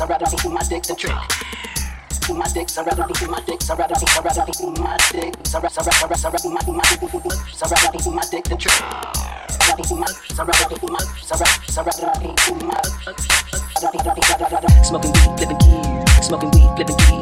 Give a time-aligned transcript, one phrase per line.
[0.00, 1.12] I'd rather do my dick than trick.
[2.26, 5.34] Do my dicks, I'd rather do my dicks, I'd rather I'd rather do my dick,
[5.54, 8.44] I'd rather I'd rather I'd rather do my do my I'd rather do my dick
[8.44, 8.80] than trick.
[8.80, 12.80] I'd rather do my I'd rather do my I'd rather I'd rather do my
[14.82, 17.21] Smoking weed, flipping keys, smoking weed, flipping keys,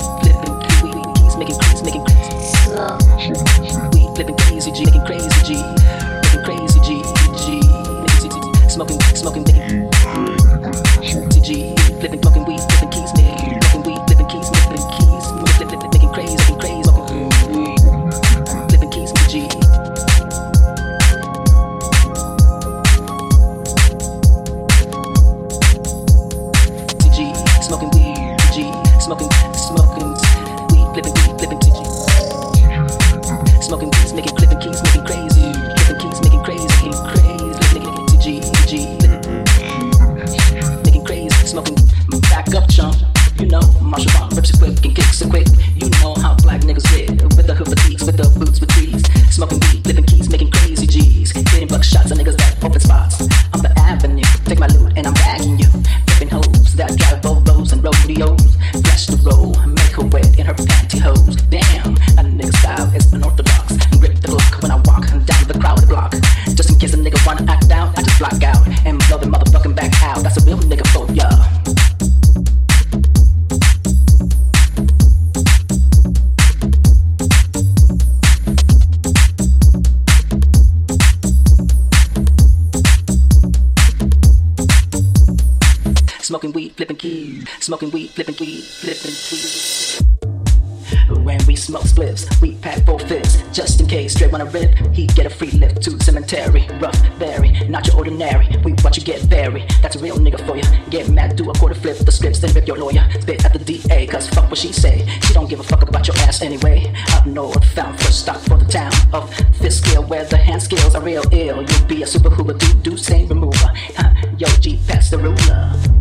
[87.70, 91.24] Smoking weed, flipping weed, flipping weed.
[91.24, 93.44] When we smoke spliffs, we pack four fifths.
[93.52, 96.66] Just in case Straight wanna rip, he get a free lift to cemetery.
[96.80, 98.48] Rough, very, not your ordinary.
[98.64, 99.70] We watch you get buried.
[99.82, 100.64] That's a real nigga for ya.
[100.90, 103.08] Get mad, do a quarter flip, the scripts, then rip your lawyer.
[103.20, 105.06] Spit at the DA, cause fuck what she say.
[105.22, 106.92] She don't give a fuck about your ass anyway.
[107.12, 109.30] Up north, found first stop for the town of
[109.60, 111.62] this skill where the hand skills are real ill.
[111.62, 113.70] You'll be a super hoover, do do same remover.
[113.96, 115.99] Huh, yo, G, pass the ruler.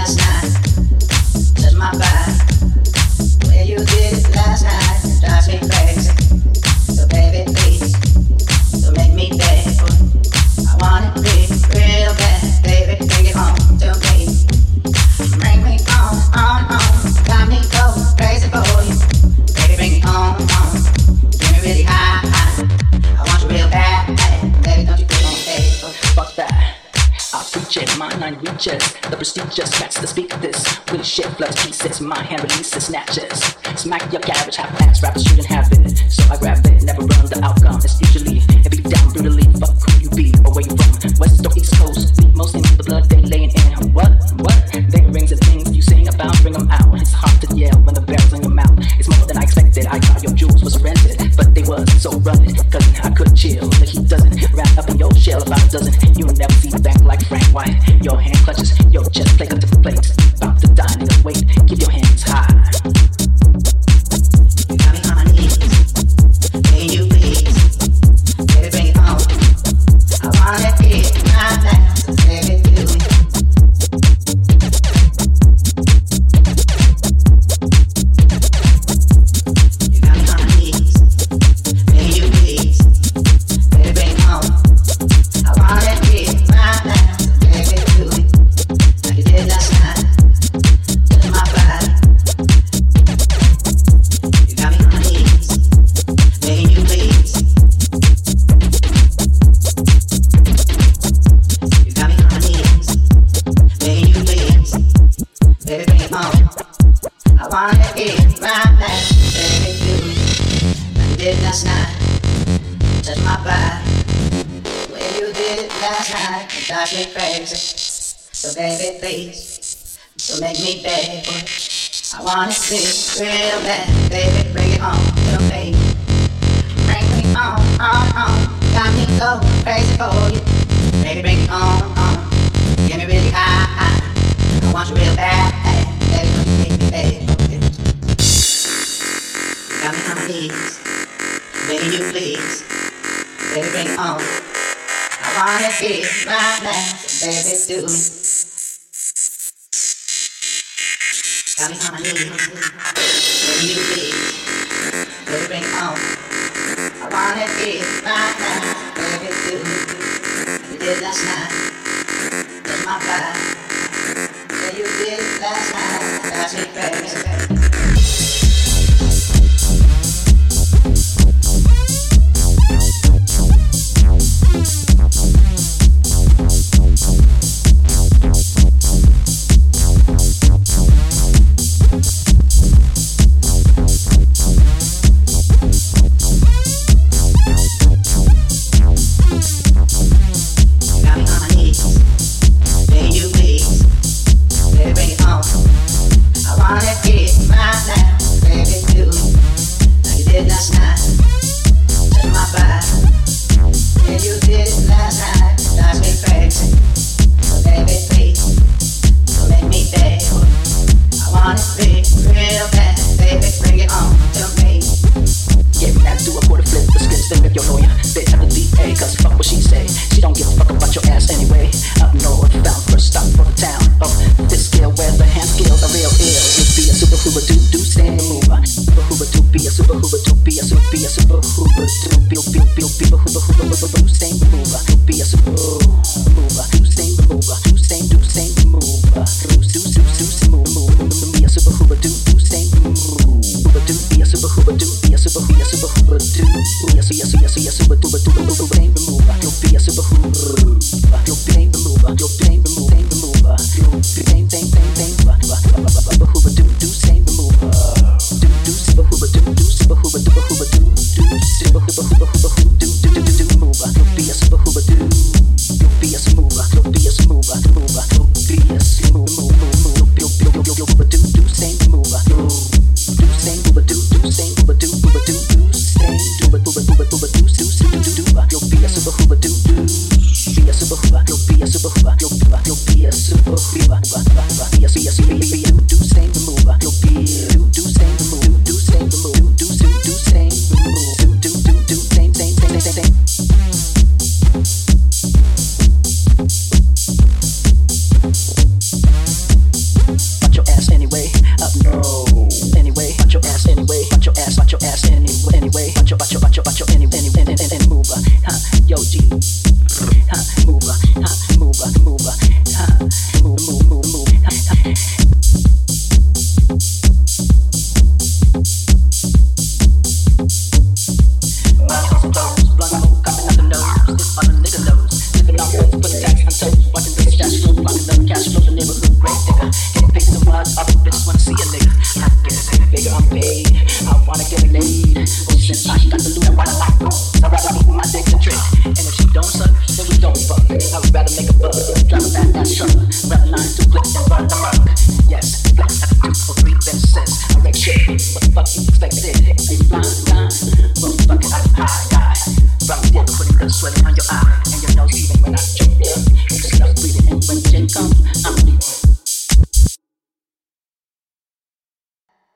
[0.00, 0.29] Last night.
[31.20, 32.00] Shit floods pieces.
[32.00, 33.38] My hand releases snatches.
[33.76, 35.98] Smack your garbage, half pants, rappers shouldn't it.
[36.10, 37.80] So I grab it, never run the outcome.
[37.84, 39.44] It's usually it be down brutally.
[39.60, 41.12] Fuck who you be you from.
[41.20, 42.16] West or East Coast.
[42.16, 43.92] Beat most things the blood they laying in.
[43.92, 44.12] What?
[44.40, 44.56] What?
[44.72, 46.88] They rings and things you sing about, bring them out.
[47.00, 48.76] It's hard to yell when the barrel's in your mouth.
[48.98, 49.86] It's more than I expected.
[49.86, 52.56] I thought your jewels was rented, but they was so running.
[52.72, 53.68] Cause I couldn't chill.
[53.68, 55.92] The heat doesn't wrap up in your shell about a dozen.
[56.16, 56.29] You
[111.20, 113.04] did last night.
[113.04, 113.84] Touch my back
[114.88, 116.48] When you did it last night.
[116.48, 117.56] It drives me crazy.
[118.32, 119.98] So baby, please.
[120.16, 122.14] So make me beg for it.
[122.16, 122.80] I wanna see
[123.20, 123.84] real bad.
[124.08, 124.96] Baby, bring it on.
[125.28, 125.76] Little baby.
[126.88, 128.40] Bring me on, on, on.
[128.72, 130.40] Got me so crazy for you.
[131.04, 132.16] Baby, bring it on, on.
[132.88, 134.68] Get me really high, high.
[134.68, 135.59] I want you real bad.
[141.80, 142.62] Can you please,
[143.54, 144.20] baby, bring it on?
[144.20, 146.92] I wanna be my man,
[147.24, 147.88] baby, do.
[151.56, 152.52] Got me on my knees.
[153.48, 154.20] Can you please,
[155.24, 155.96] baby, bring it on?
[157.00, 158.62] I wanna be my man,
[159.00, 159.56] baby, do.
[160.72, 161.52] You did last night,
[162.62, 163.40] that's my body.
[164.52, 167.29] Yeah, you did last night, that's me crazy.